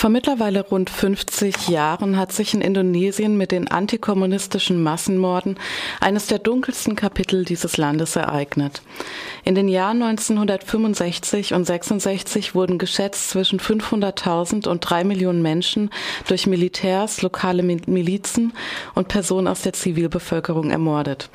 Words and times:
Vor 0.00 0.08
mittlerweile 0.08 0.62
rund 0.62 0.88
50 0.88 1.68
Jahren 1.68 2.16
hat 2.16 2.32
sich 2.32 2.54
in 2.54 2.62
Indonesien 2.62 3.36
mit 3.36 3.52
den 3.52 3.68
antikommunistischen 3.68 4.82
Massenmorden 4.82 5.58
eines 6.00 6.26
der 6.26 6.38
dunkelsten 6.38 6.96
Kapitel 6.96 7.44
dieses 7.44 7.76
Landes 7.76 8.16
ereignet. 8.16 8.80
In 9.44 9.54
den 9.54 9.68
Jahren 9.68 10.02
1965 10.02 11.52
und 11.52 11.66
66 11.66 12.54
wurden 12.54 12.78
geschätzt 12.78 13.28
zwischen 13.28 13.60
500.000 13.60 14.68
und 14.68 14.80
drei 14.80 15.04
Millionen 15.04 15.42
Menschen 15.42 15.90
durch 16.26 16.46
Militärs, 16.46 17.20
lokale 17.20 17.62
Milizen 17.62 18.54
und 18.94 19.08
Personen 19.08 19.48
aus 19.48 19.60
der 19.60 19.74
Zivilbevölkerung 19.74 20.70
ermordet. 20.70 21.28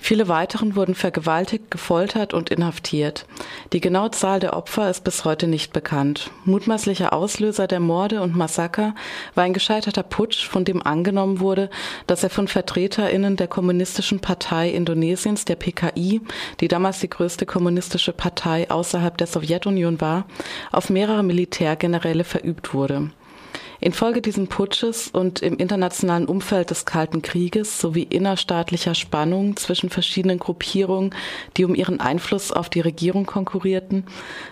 Viele 0.00 0.26
weiteren 0.26 0.74
wurden 0.74 0.96
vergewaltigt, 0.96 1.70
gefoltert 1.70 2.34
und 2.34 2.50
inhaftiert. 2.50 3.26
Die 3.72 3.80
genaue 3.80 4.10
Zahl 4.10 4.40
der 4.40 4.56
Opfer 4.56 4.90
ist 4.90 5.04
bis 5.04 5.24
heute 5.24 5.46
nicht 5.46 5.72
bekannt. 5.72 6.32
Mutmaßlicher 6.44 7.12
Auslöser 7.12 7.68
der 7.68 7.78
Morde 7.78 8.07
Morde 8.08 8.22
und 8.22 8.34
Massaker 8.34 8.94
war 9.34 9.44
ein 9.44 9.52
gescheiterter 9.52 10.02
Putsch, 10.02 10.46
von 10.48 10.64
dem 10.64 10.82
angenommen 10.82 11.40
wurde, 11.40 11.68
dass 12.06 12.24
er 12.24 12.30
von 12.30 12.48
VertreterInnen 12.48 13.36
der 13.36 13.48
Kommunistischen 13.48 14.20
Partei 14.20 14.70
Indonesiens, 14.70 15.44
der 15.44 15.56
PKI, 15.56 16.22
die 16.60 16.68
damals 16.68 17.00
die 17.00 17.10
größte 17.10 17.44
kommunistische 17.44 18.14
Partei 18.14 18.70
außerhalb 18.70 19.18
der 19.18 19.26
Sowjetunion 19.26 20.00
war, 20.00 20.24
auf 20.72 20.88
mehrere 20.88 21.22
Militärgeneräle 21.22 22.24
verübt 22.24 22.72
wurde. 22.72 23.10
Infolge 23.80 24.20
dieses 24.20 24.48
Putsches 24.48 25.08
und 25.08 25.40
im 25.40 25.56
internationalen 25.56 26.26
Umfeld 26.26 26.70
des 26.70 26.84
Kalten 26.84 27.22
Krieges 27.22 27.80
sowie 27.80 28.02
innerstaatlicher 28.02 28.94
Spannungen 28.94 29.56
zwischen 29.56 29.88
verschiedenen 29.88 30.40
Gruppierungen, 30.40 31.14
die 31.56 31.64
um 31.64 31.74
ihren 31.74 32.00
Einfluss 32.00 32.50
auf 32.50 32.68
die 32.68 32.80
Regierung 32.80 33.24
konkurrierten, 33.24 34.04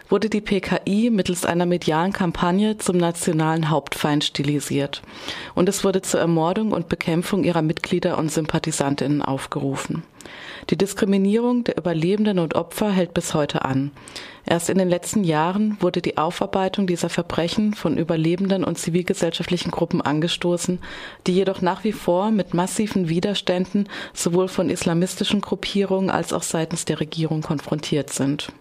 wurde 0.09 0.31
die 0.31 0.41
PKI 0.41 1.11
mittels 1.11 1.45
einer 1.45 1.67
medialen 1.67 2.13
Kampagne 2.13 2.79
zum 2.79 2.99
nationalen 2.99 3.69
Hauptfeind 3.69 4.23
stilisiert. 4.23 5.03
Und 5.55 5.69
es 5.69 5.83
wurde 5.83 6.03
zur 6.03 6.21
Ermordung 6.21 6.71
und 6.71 6.89
Bekämpfung 6.89 7.43
ihrer 7.43 7.63
Mitglieder 7.63 8.19
und 8.19 8.31
Sympathisantinnen 8.31 9.23
aufgerufen. 9.23 10.05
Die 10.71 10.77
Diskriminierung 10.77 11.65
der 11.65 11.77
Überlebenden 11.77 12.39
und 12.39 12.55
Opfer 12.55 12.91
hält 12.91 13.15
bis 13.15 13.35
heute 13.35 13.65
an. 13.65 13.93
Erst 14.45 14.71
in 14.71 14.79
den 14.79 14.89
letzten 14.89 15.25
Jahren 15.25 15.77
wurde 15.81 16.01
die 16.01 16.19
Aufarbeitung 16.19 16.87
dieser 16.87 17.09
Verbrechen 17.09 17.75
von 17.75 17.99
Überlebenden 17.99 18.65
und 18.65 18.79
zivilgesellschaftlichen 18.79 19.71
Gruppen 19.71 20.01
angestoßen, 20.01 20.79
die 21.27 21.35
jedoch 21.35 21.63
nach 21.63 21.85
wie 21.85 21.93
vor 21.93 22.31
mit 22.31 22.55
massiven 22.55 23.09
Widerständen 23.09 23.89
sowohl 24.15 24.49
von 24.49 24.71
islamistischen 24.71 25.41
Gruppierungen 25.41 26.11
als 26.11 26.33
auch 26.33 26.43
seitens 26.43 26.85
der 26.85 27.01
Regierung 27.01 27.43
konfrontiert 27.43 28.11
sind 28.11 28.53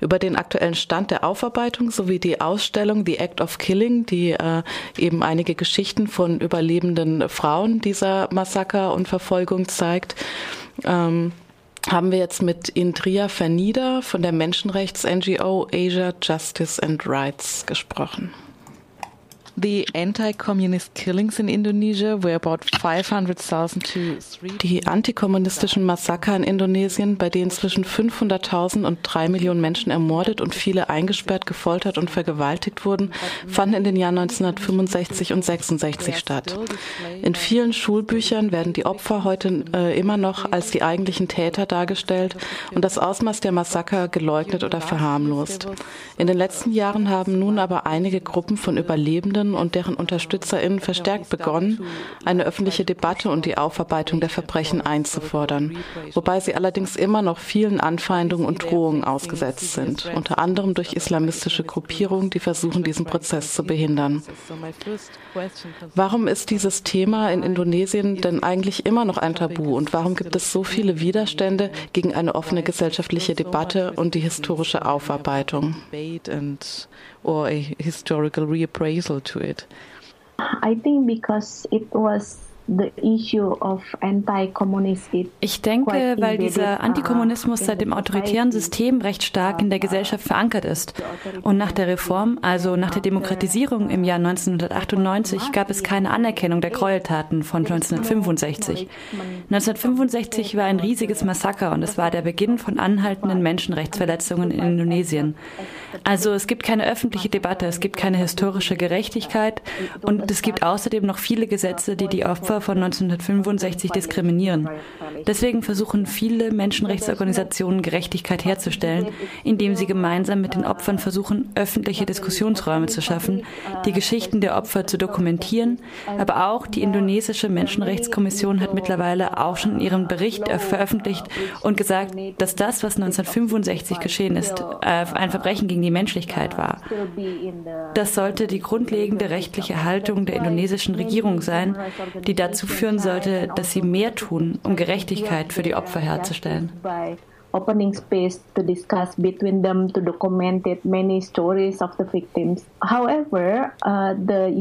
über 0.00 0.18
den 0.18 0.36
aktuellen 0.36 0.74
Stand 0.74 1.10
der 1.10 1.24
Aufarbeitung 1.24 1.90
sowie 1.90 2.18
die 2.18 2.40
Ausstellung 2.40 3.04
The 3.06 3.18
Act 3.18 3.40
of 3.40 3.58
Killing, 3.58 4.06
die 4.06 4.32
äh, 4.32 4.62
eben 4.96 5.22
einige 5.22 5.54
Geschichten 5.54 6.06
von 6.06 6.40
überlebenden 6.40 7.28
Frauen 7.28 7.80
dieser 7.80 8.28
Massaker 8.32 8.94
und 8.94 9.08
Verfolgung 9.08 9.68
zeigt 9.68 10.14
ähm, 10.84 11.32
haben 11.88 12.10
wir 12.10 12.18
jetzt 12.18 12.42
mit 12.42 12.68
Indria 12.68 13.28
Fernida 13.28 14.00
von 14.02 14.22
der 14.22 14.32
Menschenrechts-NGO 14.32 15.68
Asia 15.72 16.12
Justice 16.20 16.82
and 16.82 17.06
Rights 17.06 17.64
gesprochen. 17.66 18.32
The 19.58 19.86
anti-communist 19.94 20.94
killings 20.94 21.38
in 21.38 21.48
Indonesia 21.48 22.22
were 22.22 22.34
about 22.34 22.58
500,000 22.78 23.82
to 23.84 23.98
Die 24.60 24.86
antikommunistischen 24.86 25.82
Massaker 25.82 26.36
in 26.36 26.42
Indonesien, 26.42 27.16
bei 27.16 27.30
denen 27.30 27.50
zwischen 27.50 27.82
500.000 27.86 28.84
und 28.84 28.98
3 29.02 29.30
Millionen 29.30 29.62
Menschen 29.62 29.90
ermordet 29.90 30.42
und 30.42 30.54
viele 30.54 30.90
eingesperrt, 30.90 31.46
gefoltert 31.46 31.96
und 31.96 32.10
vergewaltigt 32.10 32.84
wurden, 32.84 33.12
fanden 33.46 33.76
in 33.76 33.84
den 33.84 33.96
Jahren 33.96 34.18
1965 34.18 35.32
und 35.32 35.42
66 35.42 36.18
statt. 36.18 36.58
In 37.22 37.34
vielen 37.34 37.72
Schulbüchern 37.72 38.52
werden 38.52 38.74
die 38.74 38.84
Opfer 38.84 39.24
heute 39.24 39.64
äh, 39.72 39.98
immer 39.98 40.18
noch 40.18 40.52
als 40.52 40.70
die 40.70 40.82
eigentlichen 40.82 41.28
Täter 41.28 41.64
dargestellt 41.64 42.36
und 42.74 42.84
das 42.84 42.98
Ausmaß 42.98 43.40
der 43.40 43.52
Massaker 43.52 44.08
geleugnet 44.08 44.64
oder 44.64 44.82
verharmlost. 44.82 45.66
In 46.18 46.26
den 46.26 46.36
letzten 46.36 46.72
Jahren 46.72 47.08
haben 47.08 47.38
nun 47.38 47.58
aber 47.58 47.86
einige 47.86 48.20
Gruppen 48.20 48.58
von 48.58 48.76
Überlebenden 48.76 49.45
Opferinnen 49.46 49.54
und 49.54 49.74
deren 49.74 49.94
UnterstützerInnen 49.94 50.80
verstärkt 50.80 51.28
begonnen, 51.28 51.80
eine 52.24 52.44
öffentliche 52.44 52.84
Debatte 52.84 53.30
und 53.30 53.46
die 53.46 53.56
Aufarbeitung 53.56 54.20
der 54.20 54.28
Verbrechen 54.28 54.80
einzufordern, 54.80 55.76
wobei 56.14 56.40
sie 56.40 56.54
allerdings 56.54 56.96
immer 56.96 57.22
noch 57.22 57.38
vielen 57.38 57.80
Anfeindungen 57.80 58.46
und 58.46 58.62
Drohungen 58.62 59.04
ausgesetzt 59.04 59.72
sind, 59.72 60.10
unter 60.14 60.38
anderem 60.38 60.74
durch 60.74 60.94
islamistische 60.94 61.64
Gruppierungen, 61.64 62.30
die 62.30 62.40
versuchen, 62.40 62.82
diesen 62.82 63.06
Prozess 63.06 63.54
zu 63.54 63.64
behindern. 63.64 64.22
Warum 65.94 66.28
ist 66.28 66.50
dieses 66.50 66.82
Thema 66.82 67.30
in 67.30 67.42
Indonesien 67.42 68.20
denn 68.20 68.42
eigentlich 68.42 68.86
immer 68.86 69.04
noch 69.04 69.18
ein 69.18 69.34
Tabu 69.34 69.76
und 69.76 69.92
warum 69.92 70.14
gibt 70.14 70.34
es 70.36 70.52
so 70.52 70.64
viele 70.64 71.00
Widerstände 71.00 71.70
gegen 71.92 72.14
eine 72.14 72.34
offene 72.34 72.62
gesellschaftliche 72.62 73.34
Debatte 73.34 73.92
und 73.92 74.14
die 74.14 74.20
historische 74.20 74.84
Aufarbeitung? 74.84 75.76
Or 77.26 77.48
a 77.48 77.60
historical 77.78 78.46
reappraisal 78.46 79.22
to 79.24 79.40
it? 79.40 79.66
I 80.38 80.76
think 80.76 81.06
because 81.06 81.66
it 81.72 81.92
was 81.92 82.38
Ich 85.40 85.62
denke, 85.62 86.16
weil 86.18 86.38
dieser 86.38 86.80
Antikommunismus 86.80 87.60
seit 87.60 87.80
dem 87.80 87.92
autoritären 87.92 88.50
System 88.50 89.00
recht 89.00 89.22
stark 89.22 89.62
in 89.62 89.70
der 89.70 89.78
Gesellschaft 89.78 90.24
verankert 90.24 90.64
ist. 90.64 90.94
Und 91.42 91.58
nach 91.58 91.72
der 91.72 91.86
Reform, 91.86 92.38
also 92.42 92.76
nach 92.76 92.90
der 92.90 93.02
Demokratisierung 93.02 93.90
im 93.90 94.02
Jahr 94.02 94.16
1998, 94.16 95.52
gab 95.52 95.70
es 95.70 95.84
keine 95.84 96.10
Anerkennung 96.10 96.60
der 96.60 96.70
Gräueltaten 96.70 97.44
von 97.44 97.64
1965. 97.64 98.88
1965 99.50 100.56
war 100.56 100.64
ein 100.64 100.80
riesiges 100.80 101.22
Massaker 101.22 101.72
und 101.72 101.82
es 101.82 101.96
war 101.96 102.10
der 102.10 102.22
Beginn 102.22 102.58
von 102.58 102.78
anhaltenden 102.78 103.42
Menschenrechtsverletzungen 103.42 104.50
in 104.50 104.62
Indonesien. 104.62 105.36
Also 106.04 106.32
es 106.32 106.46
gibt 106.46 106.62
keine 106.62 106.86
öffentliche 106.86 107.28
Debatte, 107.28 107.66
es 107.66 107.80
gibt 107.80 107.96
keine 107.96 108.16
historische 108.16 108.76
Gerechtigkeit 108.76 109.62
und 110.02 110.30
es 110.30 110.42
gibt 110.42 110.62
außerdem 110.62 111.04
noch 111.06 111.18
viele 111.18 111.46
Gesetze, 111.46 111.96
die 111.96 112.08
die 112.08 112.26
Opfer 112.26 112.55
von 112.60 112.76
1965 112.82 113.90
diskriminieren. 113.90 114.68
Deswegen 115.26 115.62
versuchen 115.62 116.06
viele 116.06 116.52
Menschenrechtsorganisationen 116.52 117.82
Gerechtigkeit 117.82 118.44
herzustellen, 118.44 119.08
indem 119.44 119.76
sie 119.76 119.86
gemeinsam 119.86 120.40
mit 120.40 120.54
den 120.54 120.64
Opfern 120.64 120.98
versuchen, 120.98 121.50
öffentliche 121.54 122.06
Diskussionsräume 122.06 122.86
zu 122.86 123.00
schaffen, 123.00 123.42
die 123.84 123.92
Geschichten 123.92 124.40
der 124.40 124.56
Opfer 124.56 124.86
zu 124.86 124.98
dokumentieren. 124.98 125.78
Aber 126.18 126.48
auch 126.48 126.66
die 126.66 126.82
indonesische 126.82 127.48
Menschenrechtskommission 127.48 128.60
hat 128.60 128.74
mittlerweile 128.74 129.38
auch 129.38 129.56
schon 129.56 129.80
ihren 129.80 130.08
Bericht 130.08 130.48
veröffentlicht 130.48 131.26
und 131.62 131.76
gesagt, 131.76 132.14
dass 132.38 132.54
das, 132.54 132.82
was 132.82 132.96
1965 132.96 134.00
geschehen 134.00 134.36
ist, 134.36 134.60
äh, 134.82 135.04
ein 135.14 135.30
Verbrechen 135.30 135.68
gegen 135.68 135.82
die 135.82 135.90
Menschlichkeit 135.90 136.58
war. 136.58 136.80
Das 137.94 138.14
sollte 138.14 138.46
die 138.46 138.60
grundlegende 138.60 139.30
rechtliche 139.30 139.84
Haltung 139.84 140.26
der 140.26 140.36
indonesischen 140.36 140.94
Regierung 140.94 141.40
sein, 141.40 141.76
die 142.26 142.34
dazu 142.48 142.66
führen 142.66 142.98
sollte, 142.98 143.48
dass 143.54 143.72
sie 143.72 143.82
mehr 143.82 144.14
tun, 144.14 144.58
um 144.62 144.76
Gerechtigkeit 144.76 145.52
für 145.52 145.62
die 145.62 145.74
Opfer 145.74 146.00
herzustellen. 146.00 146.72
opening 147.56 147.94
space 147.94 148.38
to 148.54 148.62
discuss 148.62 149.16
between 149.16 149.62
them 149.62 149.88
to 149.88 150.00
document 150.00 150.66
it, 150.66 150.84
many 150.84 151.20
stories 151.20 151.80
of 151.80 151.96
the 151.96 152.04
victims. 152.04 152.64
However, 152.82 153.72
uh, 153.82 154.12
the 154.12 154.52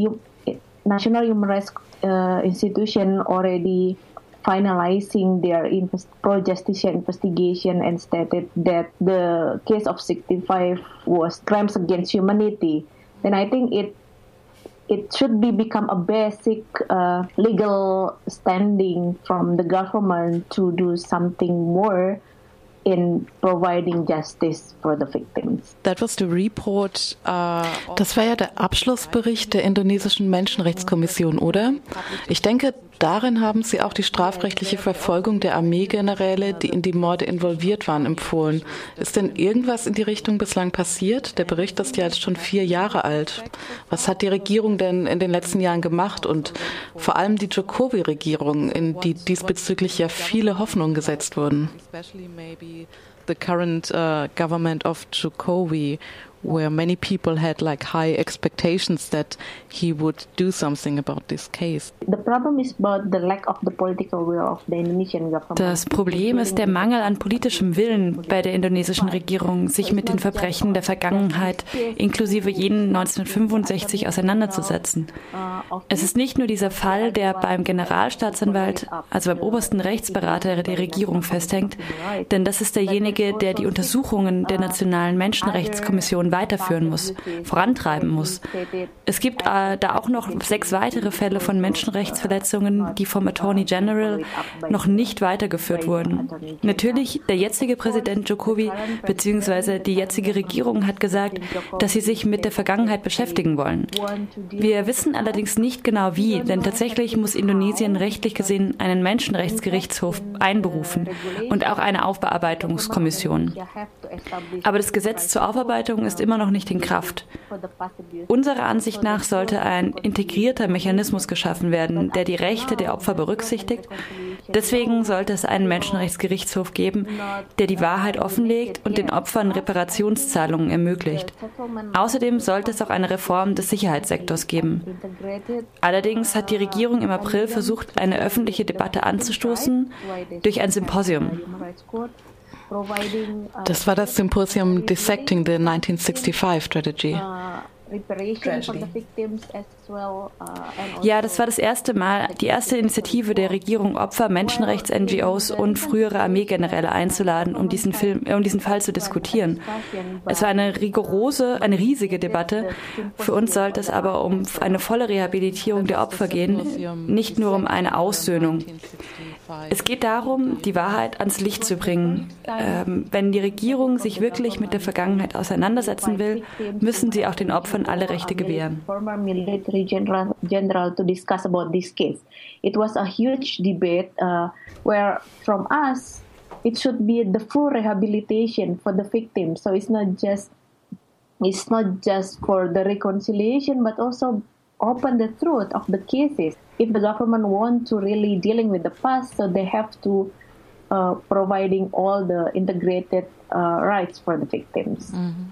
National 0.86 1.26
Human 1.26 1.50
Rights 1.50 1.72
uh, 2.04 2.42
Institution 2.44 3.20
already 3.20 3.98
finalizing 4.46 5.42
their 5.42 5.66
invest- 5.66 6.08
pro-justiciar 6.22 6.94
investigation 6.94 7.82
and 7.82 8.00
stated 8.00 8.48
that 8.56 8.94
the 9.02 9.60
case 9.66 9.88
of 9.88 10.00
65 10.00 10.80
was 11.06 11.42
crimes 11.50 11.76
against 11.76 12.14
humanity, 12.14 12.86
then 13.24 13.34
I 13.34 13.50
think 13.50 13.74
it 13.74 13.96
it 14.88 15.14
should 15.14 15.42
be 15.42 15.52
become 15.52 15.90
a 15.90 15.96
basic 15.96 16.64
uh, 16.90 17.24
legal 17.38 18.18
standing 18.28 19.18
from 19.26 19.58
the 19.58 19.64
government 19.64 20.50
to 20.52 20.72
do 20.74 20.96
something 20.96 21.74
more 21.74 22.20
in 22.86 23.28
providing 23.42 24.06
justice 24.06 24.76
for 24.82 24.96
the 24.96 25.06
victims. 25.12 25.76
That 25.84 26.02
was 26.02 26.16
the 26.16 26.26
report. 26.26 27.18
Uh, 27.26 27.64
das 27.96 28.16
war 28.16 28.24
ja 28.24 28.36
der 28.36 28.60
Abschlussbericht 28.60 29.54
der 29.56 29.64
indonesischen 29.64 30.30
Menschenrechtskommission, 30.30 31.40
oder? 31.40 31.74
Ich 32.28 32.44
denke, 32.44 32.76
darin 33.00 33.42
haben 33.42 33.64
Sie 33.64 33.82
auch 33.82 33.94
die 33.94 34.04
strafrechtliche 34.04 34.78
Verfolgung 34.78 35.40
der 35.40 35.56
Armeegeneräle, 35.56 36.54
die 36.54 36.70
in 36.70 36.84
die 36.84 36.94
Morde 36.94 37.26
involviert 37.26 37.88
waren, 37.88 38.06
empfohlen. 38.06 38.62
Ist 38.98 39.16
denn 39.16 39.36
irgendwas 39.36 39.88
in 39.88 39.94
die 39.94 40.04
Richtung 40.04 40.38
bislang 40.38 40.70
passiert? 40.70 41.40
Der 41.40 41.46
Bericht 41.46 41.80
ist 41.80 41.98
ja 41.98 42.04
jetzt 42.04 42.22
schon 42.22 42.36
vier 42.36 42.66
Jahre 42.66 43.04
alt. 43.04 43.44
Was 43.90 44.08
hat 44.08 44.22
die 44.22 44.28
Regierung 44.28 44.78
denn 44.78 45.08
in 45.08 45.18
den 45.18 45.32
letzten 45.32 45.60
Jahren 45.60 45.82
gemacht 45.82 46.28
und 46.28 46.54
vor 46.96 47.16
allem 47.16 47.38
die 47.38 47.48
Jokowi-Regierung, 47.48 48.70
in 48.70 49.00
die 49.00 49.16
diesbezüglich 49.16 49.98
ja 49.98 50.08
viele 50.08 50.60
Hoffnungen 50.60 50.94
gesetzt 50.94 51.36
wurden? 51.36 51.70
you 52.76 52.88
The 53.26 53.36
current 53.36 53.92
uh, 53.92 54.28
government 54.36 54.86
of 54.86 55.10
Jokowi 55.12 56.00
where 56.46 56.70
many 56.70 56.96
people 56.96 57.38
had 57.38 57.62
like 57.62 57.84
high 57.84 58.14
expectations 58.14 59.10
that 59.10 59.36
he 59.68 59.92
would 59.92 60.26
do 60.36 60.52
something 60.52 61.00
about 61.00 61.28
this 61.28 61.50
case. 61.52 61.92
The 62.08 62.18
problem 62.18 62.60
is 62.60 62.76
about 62.80 63.12
the 63.12 63.20
lack 63.20 63.48
of 63.48 63.58
the 63.64 63.72
political 63.72 64.26
will 64.26 64.48
of 64.48 64.62
the 64.68 64.76
Indonesian 64.76 65.32
government. 65.32 65.60
Das 65.60 65.86
Problem 65.86 66.38
ist 66.38 66.58
der 66.58 66.68
Mangel 66.68 67.02
an 67.02 67.18
politischem 67.18 67.76
Willen 67.76 68.22
bei 68.30 68.42
der 68.42 68.54
indonesischen 68.54 69.10
Regierung, 69.10 69.70
sich 69.70 69.92
mit 69.92 70.08
den 70.10 70.20
Verbrechen 70.20 70.74
der 70.74 70.84
Vergangenheit 70.84 71.66
inklusive 71.98 72.50
jenen 72.50 72.96
1965 72.96 74.08
auseinanderzusetzen. 74.08 75.08
Es 75.90 76.04
ist 76.04 76.16
nicht 76.16 76.38
nur 76.38 76.48
dieser 76.48 76.72
Fall, 76.72 77.12
der 77.12 77.34
beim 77.34 77.64
Generalstaatsanwalt, 77.64 78.88
also 79.10 79.34
beim 79.34 79.42
obersten 79.42 79.82
Rechtsberater 79.82 80.62
der 80.62 80.78
Regierung 80.78 81.24
festhängt, 81.24 81.78
denn 82.32 82.46
das 82.46 82.62
ist 82.62 82.76
derjenige, 82.76 83.15
der 83.16 83.54
die 83.54 83.66
Untersuchungen 83.66 84.46
der 84.46 84.60
Nationalen 84.60 85.18
Menschenrechtskommission 85.18 86.32
weiterführen 86.32 86.90
muss, 86.90 87.14
vorantreiben 87.44 88.10
muss. 88.10 88.42
Es 89.06 89.20
gibt 89.20 89.44
äh, 89.44 89.78
da 89.78 89.96
auch 89.96 90.10
noch 90.10 90.30
sechs 90.44 90.72
weitere 90.72 91.12
Fälle 91.12 91.40
von 91.40 91.60
Menschenrechtsverletzungen, 91.62 92.96
die 92.96 93.06
vom 93.06 93.28
Attorney 93.28 93.64
General 93.64 94.22
noch 94.70 94.88
nicht 94.88 95.22
weitergeführt 95.22 95.88
wurden. 95.88 96.30
Natürlich, 96.62 97.22
der 97.30 97.38
jetzige 97.38 97.76
Präsident 97.76 98.28
Jokowi 98.30 98.72
bzw. 99.06 99.80
die 99.80 99.96
jetzige 99.96 100.36
Regierung 100.36 100.88
hat 100.88 101.00
gesagt, 101.00 101.40
dass 101.80 101.94
sie 101.94 102.02
sich 102.02 102.26
mit 102.26 102.46
der 102.46 102.52
Vergangenheit 102.52 103.04
beschäftigen 103.04 103.58
wollen. 103.58 103.88
Wir 104.50 104.88
wissen 104.88 105.16
allerdings 105.16 105.58
nicht 105.58 105.84
genau 105.84 106.16
wie, 106.16 106.42
denn 106.42 106.64
tatsächlich 106.64 107.18
muss 107.18 107.36
Indonesien 107.36 107.96
rechtlich 107.96 108.36
gesehen 108.36 108.76
einen 108.80 109.04
Menschenrechtsgerichtshof 109.04 110.22
einberufen 110.40 111.10
und 111.50 111.66
auch 111.66 111.78
eine 111.78 112.06
Aufbearbeitungskommission. 112.06 113.05
Aber 114.64 114.78
das 114.78 114.94
Gesetz 114.94 115.28
zur 115.28 115.48
Aufarbeitung 115.48 116.06
ist 116.06 116.20
immer 116.20 116.38
noch 116.38 116.50
nicht 116.50 116.72
in 116.72 116.82
Kraft. 116.82 117.26
Unserer 118.28 118.64
Ansicht 118.64 119.04
nach 119.04 119.24
sollte 119.24 119.62
ein 119.62 119.94
integrierter 120.02 120.68
Mechanismus 120.68 121.28
geschaffen 121.28 121.72
werden, 121.72 122.12
der 122.12 122.24
die 122.24 122.36
Rechte 122.36 122.76
der 122.76 122.94
Opfer 122.94 123.14
berücksichtigt. 123.14 123.88
Deswegen 124.48 125.04
sollte 125.04 125.34
es 125.34 125.46
einen 125.46 125.68
Menschenrechtsgerichtshof 125.68 126.74
geben, 126.74 127.08
der 127.60 127.68
die 127.68 127.80
Wahrheit 127.80 128.18
offenlegt 128.18 128.82
und 128.84 128.98
den 128.98 129.10
Opfern 129.10 129.52
Reparationszahlungen 129.52 130.70
ermöglicht. 130.70 131.34
Außerdem 131.94 132.40
sollte 132.40 132.72
es 132.72 132.82
auch 132.82 132.90
eine 132.90 133.10
Reform 133.10 133.56
des 133.56 133.70
Sicherheitssektors 133.70 134.48
geben. 134.48 134.82
Allerdings 135.82 136.36
hat 136.36 136.50
die 136.50 136.58
Regierung 136.58 137.02
im 137.02 137.12
April 137.12 137.48
versucht, 137.48 137.98
eine 137.98 138.20
öffentliche 138.20 138.66
Debatte 138.66 139.04
anzustoßen 139.04 139.92
durch 140.44 140.62
ein 140.62 140.72
Symposium. 140.72 141.42
Das 143.66 143.88
war 143.88 143.96
das 143.96 144.16
Symposium 144.16 144.86
Dissecting 144.86 145.46
the 145.46 145.54
1965 145.54 146.64
Strategy. 146.64 147.16
Ja, 151.02 151.22
das 151.22 151.40
war 151.40 151.46
das 151.46 151.58
erste 151.58 151.94
Mal, 151.94 152.30
die 152.42 152.48
erste 152.48 152.78
Initiative 152.78 153.36
der 153.36 153.52
Regierung, 153.52 153.98
Opfer, 153.98 154.30
Menschenrechts-NGOs 154.30 155.52
und 155.52 155.78
frühere 155.78 156.20
Armeegeneräle 156.20 156.92
einzuladen, 156.92 157.56
um 157.56 157.70
diesen, 157.70 157.94
Film, 157.94 158.24
um 158.34 158.44
diesen 158.44 158.60
Fall 158.60 158.82
zu 158.82 158.92
diskutieren. 158.92 159.62
Es 160.26 160.42
war 160.42 160.50
eine 160.50 160.82
rigorose, 160.82 161.62
eine 161.62 161.78
riesige 161.78 162.20
Debatte. 162.20 162.70
Für 163.18 163.34
uns 163.34 163.54
sollte 163.54 163.80
es 163.80 163.90
aber 163.90 164.24
um 164.24 164.44
eine 164.60 164.80
volle 164.80 165.10
Rehabilitierung 165.10 165.86
der 165.88 166.02
Opfer 166.02 166.28
gehen, 166.28 166.62
nicht 167.08 167.40
nur 167.40 167.56
um 167.56 167.68
eine 167.68 167.98
Aussöhnung. 167.98 168.64
Es 169.70 169.84
geht 169.84 170.04
darum, 170.04 170.62
die 170.64 170.76
Wahrheit 170.76 171.20
ans 171.20 171.40
Licht 171.40 171.64
zu 171.64 171.78
bringen. 171.78 172.30
Ähm, 172.48 173.06
wenn 173.12 173.32
die 173.32 173.40
Regierung 173.40 174.00
sich 174.00 174.20
wirklich 174.20 174.60
mit 174.60 174.74
der 174.74 174.80
Vergangenheit 174.80 175.36
auseinandersetzen 175.36 176.18
will, 176.18 176.44
müssen 176.80 177.12
sie 177.12 177.28
auch 177.28 177.36
den 177.36 177.52
Opfern 177.52 177.86
alle 177.86 178.10
Rechte 178.10 178.34
gewähren. 178.36 178.82
General 179.84 180.36
General 180.46 180.92
to 180.96 181.04
discuss 181.04 181.46
about 181.46 181.72
this 181.72 181.92
case. 181.92 182.20
It 182.64 182.78
was 182.78 182.96
a 182.96 183.06
huge 183.06 183.58
debate 183.58 184.12
uh, 184.22 184.50
where, 184.84 185.22
from 185.44 185.68
us, 185.70 186.22
it 186.64 186.78
should 186.78 187.06
be 187.06 187.24
the 187.24 187.40
full 187.40 187.70
rehabilitation 187.70 188.78
for 188.78 188.94
the 188.94 189.04
victims. 189.04 189.62
So 189.62 189.74
it's 189.74 189.90
not 189.90 190.18
just 190.18 190.52
it's 191.42 191.70
not 191.70 192.02
just 192.02 192.40
for 192.40 192.68
the 192.68 192.84
reconciliation, 192.86 193.84
but 193.84 194.00
also 194.00 194.42
open 194.80 195.18
the 195.18 195.28
truth 195.28 195.72
of 195.74 195.86
the 195.88 196.00
cases. 196.00 196.56
If 196.80 196.94
the 196.94 197.00
government 197.00 197.48
want 197.48 197.88
to 197.88 197.98
really 197.98 198.38
dealing 198.38 198.70
with 198.70 198.84
the 198.84 198.90
past, 198.90 199.36
so 199.38 199.48
they 199.48 199.66
have 199.66 200.00
to 200.02 200.32
uh, 200.92 201.16
providing 201.30 201.90
all 201.94 202.24
the 202.26 202.52
integrated 202.54 203.26
uh, 203.54 203.80
rights 203.84 204.20
for 204.20 204.38
the 204.38 204.46
victims. 204.46 205.12
Mm-hmm. 205.12 205.44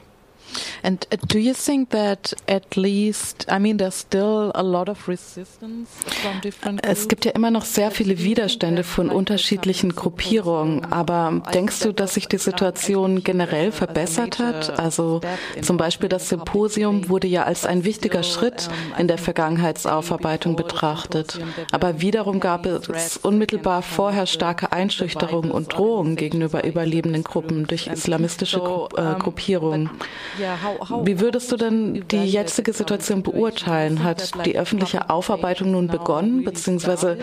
And 0.84 1.08
uh, 1.12 1.18
do 1.28 1.40
you 1.40 1.54
think 1.54 1.92
that 1.92 2.36
at 2.48 2.76
least, 2.76 3.46
I 3.50 3.58
mean, 3.58 3.78
there's 3.78 3.96
still 3.96 4.52
a 4.54 4.62
lot 4.62 4.90
of 4.90 5.08
resistance 5.08 5.90
from 6.04 6.42
different 6.42 6.82
groups? 6.82 7.00
Es 7.00 7.08
gibt 7.08 7.24
ja 7.26 7.32
immer 7.32 7.52
noch 7.52 7.64
sehr 7.64 7.90
viele 7.90 8.20
Widerstände 8.20 8.84
von 8.84 9.10
unterschiedlichen 9.10 9.96
Gruppierungen, 9.96 10.92
aber 10.92 11.42
denkst 11.54 11.80
du, 11.80 11.94
dass 11.94 12.16
sich 12.16 12.28
die 12.28 12.38
Situation 12.38 13.24
generell 13.24 13.72
verbessert 13.72 14.40
hat? 14.40 14.78
Also 14.78 15.22
zum 15.62 15.78
Beispiel 15.78 16.10
das 16.10 16.28
Symposium 16.28 17.08
wurde 17.08 17.28
ja 17.28 17.44
als 17.44 17.66
ein 17.66 17.86
wichtiger 17.86 18.24
Schritt 18.24 18.70
in 18.98 19.08
der 19.08 19.18
Vergangenheitsaufarbeitung 19.18 20.58
betrachtet, 20.58 21.40
aber 21.72 22.02
wiederum 22.02 22.42
gab 22.42 22.66
es 22.66 23.18
unmittelbar 23.18 23.82
vorher 23.82 24.26
starke 24.26 24.74
Einschüchterungen 24.74 25.52
und 25.52 25.74
Drohungen 25.74 26.18
gegenüber 26.18 26.66
überlebenden 26.66 27.24
Gruppen 27.24 27.68
durch 27.68 27.88
islamistische 27.88 28.60
Gru 28.60 28.88
äh, 28.98 29.16
Gruppierungen. 29.18 29.90
Wie 31.04 31.20
würdest 31.20 31.52
du 31.52 31.58
denn 31.58 32.06
die 32.10 32.24
jetzige 32.24 32.74
Situation 32.74 33.24
beurteilen? 33.24 34.04
Hat 34.04 34.46
die 34.46 34.58
öffentliche 34.58 35.10
Aufarbeitung 35.10 35.72
nun 35.72 35.88
begonnen, 35.88 36.44
beziehungsweise 36.44 37.18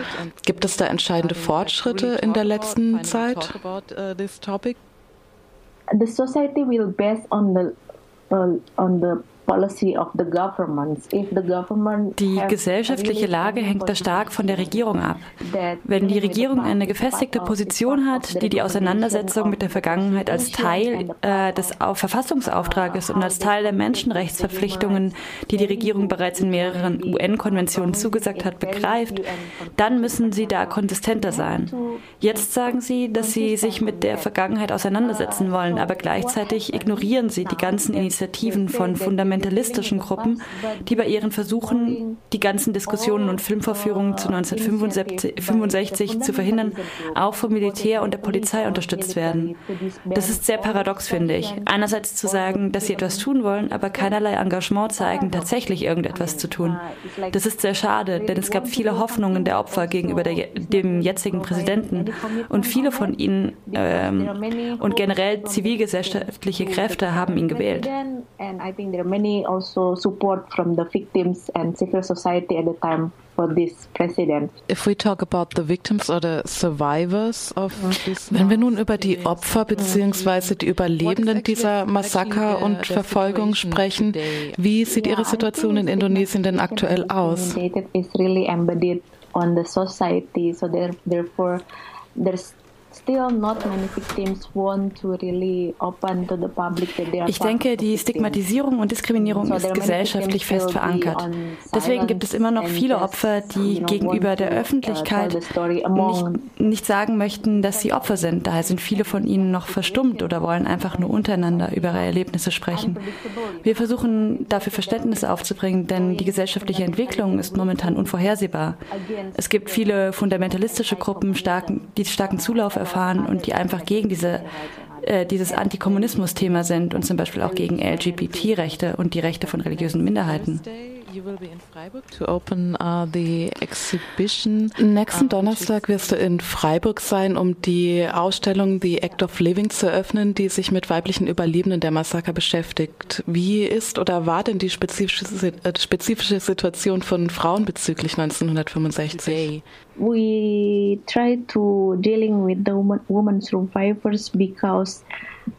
gibt 0.45 0.65
es 0.65 0.77
da 0.77 0.85
entscheidende 0.85 1.35
Fortschritte 1.35 2.19
in 2.21 2.33
der 2.33 2.43
letzten 2.43 3.03
Zeit? 3.03 3.53
The 5.93 6.07
society 6.07 6.65
will 6.65 6.87
base 6.87 7.27
on 7.31 7.53
the 7.53 7.75
uh, 8.33 8.57
on 8.77 9.01
the 9.01 9.21
die 12.19 12.41
gesellschaftliche 12.47 13.27
Lage 13.27 13.61
hängt 13.61 13.87
da 13.87 13.95
stark 13.95 14.31
von 14.31 14.47
der 14.47 14.57
Regierung 14.57 14.99
ab. 14.99 15.17
Wenn 15.83 16.07
die 16.07 16.19
Regierung 16.19 16.61
eine 16.61 16.87
gefestigte 16.87 17.39
Position 17.39 18.09
hat, 18.09 18.41
die 18.41 18.49
die 18.49 18.61
Auseinandersetzung 18.61 19.49
mit 19.49 19.61
der 19.61 19.69
Vergangenheit 19.69 20.29
als 20.29 20.51
Teil 20.51 21.09
äh, 21.21 21.53
des 21.53 21.71
Verfassungsauftrages 21.93 23.09
und 23.09 23.23
als 23.23 23.39
Teil 23.39 23.63
der 23.63 23.73
Menschenrechtsverpflichtungen, 23.73 25.13
die 25.49 25.57
die 25.57 25.65
Regierung 25.65 26.07
bereits 26.07 26.39
in 26.39 26.49
mehreren 26.49 27.03
UN-Konventionen 27.03 27.93
zugesagt 27.93 28.45
hat, 28.45 28.59
begreift, 28.59 29.21
dann 29.77 30.01
müssen 30.01 30.31
sie 30.31 30.47
da 30.47 30.65
konsistenter 30.65 31.31
sein. 31.31 31.71
Jetzt 32.19 32.53
sagen 32.53 32.81
sie, 32.81 33.11
dass 33.11 33.33
sie 33.33 33.57
sich 33.57 33.81
mit 33.81 34.03
der 34.03 34.17
Vergangenheit 34.17 34.71
auseinandersetzen 34.71 35.51
wollen, 35.51 35.77
aber 35.77 35.95
gleichzeitig 35.95 36.73
ignorieren 36.73 37.29
sie 37.29 37.45
die 37.45 37.57
ganzen 37.57 37.93
Initiativen 37.93 38.69
von 38.69 38.95
Fundamentalisten 38.95 39.40
fundamentalistischen 39.41 39.99
Gruppen, 39.99 40.41
die 40.87 40.95
bei 40.95 41.05
ihren 41.05 41.31
Versuchen, 41.31 42.17
die 42.33 42.39
ganzen 42.39 42.73
Diskussionen 42.73 43.29
und 43.29 43.41
Filmvorführungen 43.41 44.17
zu 44.17 44.27
1965 44.29 46.21
zu 46.21 46.33
verhindern, 46.33 46.73
auch 47.15 47.33
vom 47.33 47.51
Militär 47.53 48.03
und 48.03 48.13
der 48.13 48.19
Polizei 48.19 48.67
unterstützt 48.67 49.15
werden. 49.15 49.55
Das 50.05 50.29
ist 50.29 50.45
sehr 50.45 50.57
paradox, 50.57 51.07
finde 51.07 51.35
ich. 51.35 51.53
Einerseits 51.65 52.15
zu 52.15 52.27
sagen, 52.27 52.71
dass 52.71 52.87
sie 52.87 52.93
etwas 52.93 53.17
tun 53.17 53.43
wollen, 53.43 53.71
aber 53.71 53.89
keinerlei 53.89 54.33
Engagement 54.33 54.91
zeigen, 54.93 55.31
tatsächlich 55.31 55.83
irgendetwas 55.83 56.37
zu 56.37 56.47
tun. 56.47 56.77
Das 57.31 57.45
ist 57.45 57.61
sehr 57.61 57.73
schade, 57.73 58.19
denn 58.19 58.37
es 58.37 58.51
gab 58.51 58.67
viele 58.67 58.99
Hoffnungen 58.99 59.43
der 59.43 59.59
Opfer 59.59 59.87
gegenüber 59.87 60.23
der, 60.23 60.47
dem 60.55 61.01
jetzigen 61.01 61.41
Präsidenten 61.41 62.05
und 62.49 62.65
viele 62.65 62.91
von 62.91 63.13
ihnen 63.17 63.53
ähm, 63.73 64.77
und 64.79 64.95
generell 64.95 65.43
zivilgesellschaftliche 65.43 66.65
Kräfte 66.65 67.15
haben 67.15 67.37
ihn 67.37 67.47
gewählt 67.47 67.89
many 69.31 69.45
also 69.45 69.95
support 69.95 70.51
from 70.53 70.75
the 70.75 70.85
victims 70.85 71.49
and 71.55 71.77
civil 71.77 72.03
society 72.03 72.57
at 72.57 72.65
the 72.65 72.73
time 72.81 73.11
for 73.35 73.53
this 73.53 73.87
president. 73.93 74.51
If 74.67 74.85
we 74.85 74.95
talk 74.95 75.21
about 75.21 75.55
the 75.55 75.63
victims 75.63 76.09
or 76.09 76.19
the 76.19 76.43
survivors 76.45 77.53
of 77.55 77.73
this 78.05 78.31
Wenn 78.31 78.49
wir 78.49 78.57
nun 78.57 78.77
über 78.77 78.97
die 78.97 79.25
Opfer 79.25 79.65
bzw. 79.65 80.55
die 80.55 80.67
Überlebenden 80.67 81.43
dieser 81.43 81.85
Massaker 81.85 82.61
und 82.61 82.85
Verfolgung 82.85 83.55
sprechen, 83.55 84.13
wie 84.57 84.85
sieht 84.85 85.07
ihre 85.07 85.25
Situation 85.25 85.77
in 85.77 85.87
Indonesien 85.87 86.43
denn 86.43 86.59
aktuell 86.59 87.05
aus? 87.09 87.55
It's 87.55 88.13
really 88.15 88.45
embedded 88.47 89.01
on 89.33 89.55
the 89.55 89.63
society, 89.63 90.53
so 90.53 90.67
therefore 90.67 91.61
there's 92.15 92.53
Ich 97.27 97.39
denke, 97.39 97.77
die 97.77 97.97
Stigmatisierung 97.97 98.79
und 98.79 98.91
Diskriminierung 98.91 99.51
ist 99.53 99.73
gesellschaftlich 99.73 100.45
fest 100.45 100.71
verankert. 100.71 101.29
Deswegen 101.73 102.07
gibt 102.07 102.23
es 102.23 102.33
immer 102.33 102.51
noch 102.51 102.67
viele 102.67 102.99
Opfer, 102.99 103.41
die 103.41 103.81
gegenüber 103.81 104.35
der 104.35 104.51
uh, 104.51 104.55
Öffentlichkeit 104.55 105.33
nicht, 105.35 106.59
nicht 106.59 106.85
sagen 106.85 107.17
möchten, 107.17 107.61
dass 107.61 107.81
sie 107.81 107.93
Opfer 107.93 108.17
sind. 108.17 108.47
Daher 108.47 108.63
sind 108.63 108.81
viele 108.81 109.05
von 109.05 109.25
ihnen 109.25 109.51
noch 109.51 109.67
verstummt 109.67 110.21
oder 110.23 110.41
wollen 110.41 110.67
einfach 110.67 110.97
nur 110.99 111.09
untereinander 111.09 111.75
über 111.75 111.89
ihre 111.89 111.99
Erlebnisse 111.99 112.51
sprechen. 112.51 112.97
Wir 113.63 113.75
versuchen 113.75 114.47
dafür 114.49 114.71
Verständnis 114.71 115.23
aufzubringen, 115.23 115.87
denn 115.87 116.17
die 116.17 116.25
gesellschaftliche 116.25 116.83
Entwicklung 116.83 117.39
ist 117.39 117.55
momentan 117.57 117.95
unvorhersehbar. 117.95 118.75
Es 119.35 119.49
gibt 119.49 119.69
viele 119.69 120.13
fundamentalistische 120.13 120.95
Gruppen, 120.95 121.35
die 121.97 122.05
starken 122.05 122.39
Zulauf 122.39 122.75
erfahren 122.81 123.25
und 123.25 123.47
die 123.47 123.53
einfach 123.53 123.85
gegen 123.85 124.09
diese 124.09 124.41
äh, 125.03 125.25
dieses 125.25 125.51
Antikommunismus-Thema 125.51 126.63
sind 126.63 126.93
und 126.93 127.03
zum 127.03 127.17
Beispiel 127.17 127.41
auch 127.41 127.55
gegen 127.55 127.79
LGBT-Rechte 127.79 128.97
und 128.97 129.15
die 129.15 129.19
Rechte 129.19 129.47
von 129.47 129.61
religiösen 129.61 130.03
Minderheiten. 130.03 130.61
Uh, 132.19 132.39
Nächsten 134.79 135.29
Donnerstag 135.29 135.89
wirst 135.89 136.11
du 136.11 136.15
in 136.15 136.39
Freiburg 136.39 136.99
sein, 137.01 137.35
um 137.35 137.61
die 137.61 138.07
Ausstellung 138.07 138.79
The 138.81 138.99
Act 138.99 139.23
of 139.23 139.39
Living 139.39 139.69
zu 139.71 139.87
eröffnen, 139.87 140.35
die 140.35 140.49
sich 140.49 140.71
mit 140.71 140.89
weiblichen 140.89 141.27
Überlebenden 141.27 141.79
der 141.81 141.91
Massaker 141.91 142.31
beschäftigt. 142.31 143.23
Wie 143.25 143.63
ist 143.63 143.99
oder 143.99 144.25
war 144.25 144.43
denn 144.43 144.59
die 144.59 144.69
spezifische, 144.69 145.25
äh, 145.63 145.73
spezifische 145.77 146.39
Situation 146.39 147.01
von 147.01 147.29
Frauen 147.29 147.65
bezüglich 147.65 148.17
1965? 148.17 149.63
We 149.97 150.99
try 151.05 151.37
to 151.49 151.95
dealing 151.99 152.45
with 152.45 152.59
the 152.65 152.73
woman, 152.73 153.01
woman 153.07 153.41
survivors 153.41 154.29
because 154.29 155.03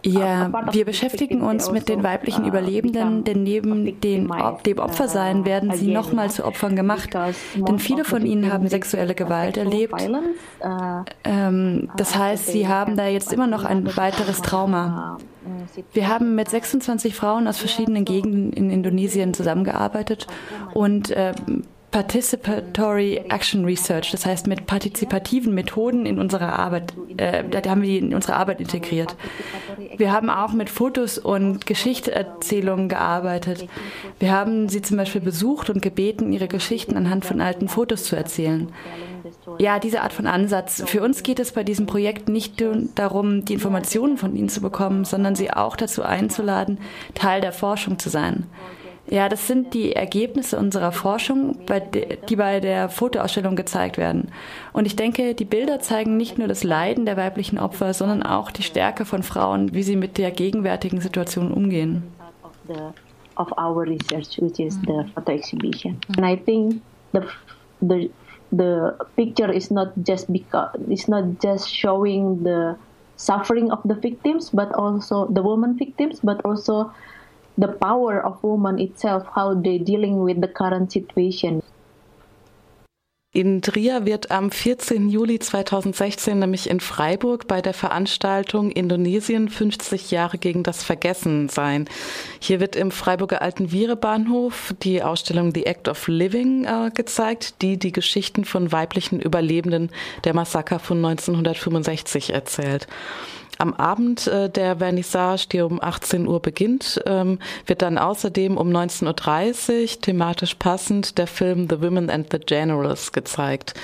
ja, 0.04 0.50
wir 0.72 0.84
beschäftigen 0.84 1.42
uns 1.42 1.70
mit 1.70 1.88
den 1.88 2.02
weiblichen 2.02 2.44
Überlebenden, 2.44 3.24
denn 3.24 3.42
neben 3.42 4.00
den, 4.00 4.30
dem 4.66 4.78
Opfersein 4.78 5.44
werden 5.44 5.72
sie 5.72 5.92
nochmal 5.92 6.30
zu 6.30 6.44
Opfern 6.44 6.76
gemacht. 6.76 7.10
Denn 7.54 7.78
viele 7.78 8.04
von 8.04 8.26
ihnen 8.26 8.52
haben 8.52 8.68
sexuelle 8.68 9.14
Gewalt 9.14 9.56
erlebt. 9.56 9.94
Ähm, 11.24 11.88
das 11.96 12.16
heißt, 12.16 12.46
sie 12.46 12.68
haben 12.68 12.96
da 12.96 13.06
jetzt 13.06 13.32
immer 13.32 13.46
noch 13.46 13.64
ein 13.64 13.96
weiteres 13.96 14.42
Trauma. 14.42 15.18
Wir 15.92 16.08
haben 16.08 16.34
mit 16.34 16.48
26 16.48 17.14
Frauen 17.14 17.46
aus 17.46 17.58
verschiedenen 17.58 18.04
Gegenden 18.04 18.52
in 18.52 18.70
Indonesien 18.70 19.34
zusammengearbeitet 19.34 20.26
und 20.74 21.10
äh, 21.10 21.32
Participatory 21.92 23.18
Action 23.28 23.66
Research, 23.66 24.10
das 24.12 24.24
heißt 24.24 24.46
mit 24.46 24.66
partizipativen 24.66 25.54
Methoden 25.54 26.06
in 26.06 26.18
unserer 26.18 26.58
Arbeit, 26.58 26.94
äh, 27.18 27.44
da 27.44 27.70
haben 27.70 27.82
wir 27.82 27.88
die 27.88 27.98
in 27.98 28.14
unsere 28.14 28.34
Arbeit 28.34 28.60
integriert. 28.60 29.14
Wir 29.98 30.10
haben 30.10 30.30
auch 30.30 30.52
mit 30.54 30.70
Fotos 30.70 31.18
und 31.18 31.66
Geschichtserzählungen 31.66 32.88
gearbeitet. 32.88 33.68
Wir 34.18 34.32
haben 34.32 34.70
sie 34.70 34.80
zum 34.80 34.96
Beispiel 34.96 35.20
besucht 35.20 35.68
und 35.68 35.82
gebeten, 35.82 36.32
ihre 36.32 36.48
Geschichten 36.48 36.96
anhand 36.96 37.26
von 37.26 37.42
alten 37.42 37.68
Fotos 37.68 38.04
zu 38.04 38.16
erzählen. 38.16 38.72
Ja, 39.58 39.78
diese 39.78 40.00
Art 40.00 40.14
von 40.14 40.26
Ansatz. 40.26 40.82
Für 40.86 41.02
uns 41.02 41.22
geht 41.22 41.40
es 41.40 41.52
bei 41.52 41.62
diesem 41.62 41.86
Projekt 41.86 42.28
nicht 42.28 42.64
darum, 42.94 43.44
die 43.44 43.54
Informationen 43.54 44.16
von 44.16 44.34
ihnen 44.34 44.48
zu 44.48 44.62
bekommen, 44.62 45.04
sondern 45.04 45.34
sie 45.34 45.52
auch 45.52 45.76
dazu 45.76 46.02
einzuladen, 46.02 46.78
Teil 47.14 47.40
der 47.42 47.52
Forschung 47.52 47.98
zu 47.98 48.08
sein. 48.08 48.46
Ja, 49.08 49.28
das 49.28 49.48
sind 49.48 49.74
die 49.74 49.94
Ergebnisse 49.94 50.58
unserer 50.58 50.92
Forschung, 50.92 51.58
die 52.28 52.36
bei 52.36 52.60
der 52.60 52.88
Fotoausstellung 52.88 53.56
gezeigt 53.56 53.98
werden. 53.98 54.28
Und 54.72 54.86
ich 54.86 54.94
denke, 54.94 55.34
die 55.34 55.44
Bilder 55.44 55.80
zeigen 55.80 56.16
nicht 56.16 56.38
nur 56.38 56.46
das 56.48 56.62
Leiden 56.62 57.04
der 57.04 57.16
weiblichen 57.16 57.58
Opfer, 57.58 57.94
sondern 57.94 58.22
auch 58.22 58.50
die 58.50 58.62
Stärke 58.62 59.04
von 59.04 59.22
Frauen, 59.22 59.74
wie 59.74 59.82
sie 59.82 59.96
mit 59.96 60.18
der 60.18 60.30
gegenwärtigen 60.30 61.00
Situation 61.00 61.52
umgehen. 61.52 62.04
Of 63.36 63.50
our 63.58 63.82
research, 63.82 64.38
which 64.40 64.60
is 64.60 64.78
the 64.86 65.04
photo 65.14 65.32
exhibition, 65.32 65.98
and 66.16 66.26
I 66.26 66.36
think 66.36 66.82
the 67.12 67.22
the 67.80 68.10
the 68.52 68.92
picture 69.16 69.50
is 69.50 69.70
not 69.70 69.88
just 70.06 70.30
because 70.30 70.68
it's 70.88 71.08
not 71.08 71.24
just 71.42 71.66
showing 71.66 72.44
the 72.44 72.76
suffering 73.16 73.70
of 73.72 73.80
the 73.84 73.94
victims, 73.94 74.50
but 74.50 74.72
also 74.74 75.26
the 75.32 75.42
woman 75.42 75.76
victims, 75.78 76.20
but 76.22 76.44
also 76.44 76.92
the 77.56 77.68
power 77.68 78.24
of 78.24 78.42
woman 78.42 78.78
itself, 78.78 79.26
how 79.34 79.54
they 79.54 79.78
dealing 79.78 80.24
with 80.24 80.40
the 80.40 80.48
current 80.48 80.92
situation. 80.92 81.62
In 83.34 83.62
Trier 83.62 84.04
wird 84.04 84.30
am 84.30 84.50
14. 84.50 85.08
Juli 85.08 85.38
2016 85.38 86.38
nämlich 86.38 86.68
in 86.68 86.80
Freiburg 86.80 87.48
bei 87.48 87.62
der 87.62 87.72
Veranstaltung 87.72 88.70
Indonesien 88.70 89.48
50 89.48 90.10
Jahre 90.10 90.36
gegen 90.36 90.62
das 90.62 90.82
Vergessen 90.82 91.48
sein. 91.48 91.88
Hier 92.40 92.60
wird 92.60 92.76
im 92.76 92.90
Freiburger 92.90 93.40
Alten 93.40 93.72
Bahnhof 93.98 94.74
die 94.82 95.02
Ausstellung 95.02 95.54
The 95.54 95.64
Act 95.64 95.88
of 95.88 96.08
Living 96.08 96.64
äh, 96.64 96.90
gezeigt, 96.92 97.62
die 97.62 97.78
die 97.78 97.92
Geschichten 97.92 98.44
von 98.44 98.70
weiblichen 98.70 99.18
Überlebenden 99.18 99.90
der 100.24 100.34
Massaker 100.34 100.78
von 100.78 100.98
1965 100.98 102.34
erzählt. 102.34 102.86
Am 103.62 103.74
Abend 103.74 104.26
äh, 104.26 104.50
der 104.50 104.78
Vernissage, 104.78 105.46
die 105.52 105.60
um 105.60 105.80
18 105.80 106.26
Uhr 106.26 106.42
beginnt, 106.42 107.00
ähm, 107.06 107.38
wird 107.64 107.80
dann 107.80 107.96
außerdem 107.96 108.56
um 108.56 108.70
19.30 108.70 109.82
Uhr 109.82 110.00
thematisch 110.00 110.56
passend 110.56 111.16
der 111.16 111.28
Film 111.28 111.68
The 111.70 111.80
Women 111.80 112.10
and 112.10 112.26
the 112.32 112.40
Generals 112.40 113.12
gezeigt. 113.12 113.74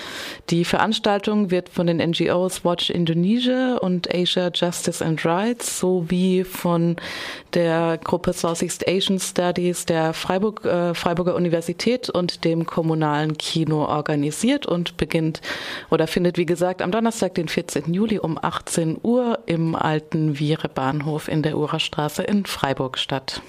Die 0.50 0.64
Veranstaltung 0.64 1.52
wird 1.52 1.68
von 1.68 1.86
den 1.86 1.98
NGOs 1.98 2.64
Watch 2.64 2.90
Indonesia 2.90 3.76
und 3.76 4.12
Asia 4.12 4.50
Justice 4.52 5.04
and 5.04 5.24
Rights 5.24 5.78
sowie 5.78 6.42
von 6.42 6.96
der 7.54 7.98
Gruppe 8.02 8.32
Southeast 8.32 8.88
Asian 8.88 9.20
Studies 9.20 9.86
der 9.86 10.12
Freiburg, 10.12 10.64
äh, 10.64 10.92
Freiburger 10.92 11.36
Universität 11.36 12.10
und 12.10 12.44
dem 12.44 12.66
kommunalen 12.66 13.38
Kino 13.38 13.84
organisiert 13.84 14.66
und 14.66 14.96
beginnt 14.96 15.40
oder 15.88 16.08
findet, 16.08 16.36
wie 16.36 16.46
gesagt, 16.46 16.82
am 16.82 16.90
Donnerstag, 16.90 17.34
den 17.34 17.46
14. 17.46 17.94
Juli 17.94 18.18
um 18.18 18.38
18 18.42 18.98
Uhr 19.04 19.38
im 19.46 19.67
alten 19.74 20.34
Viere 20.34 20.68
Bahnhof 20.68 21.28
in 21.28 21.42
der 21.42 21.56
Urerstraße 21.56 22.22
in 22.22 22.46
Freiburg 22.46 22.98
statt. 22.98 23.42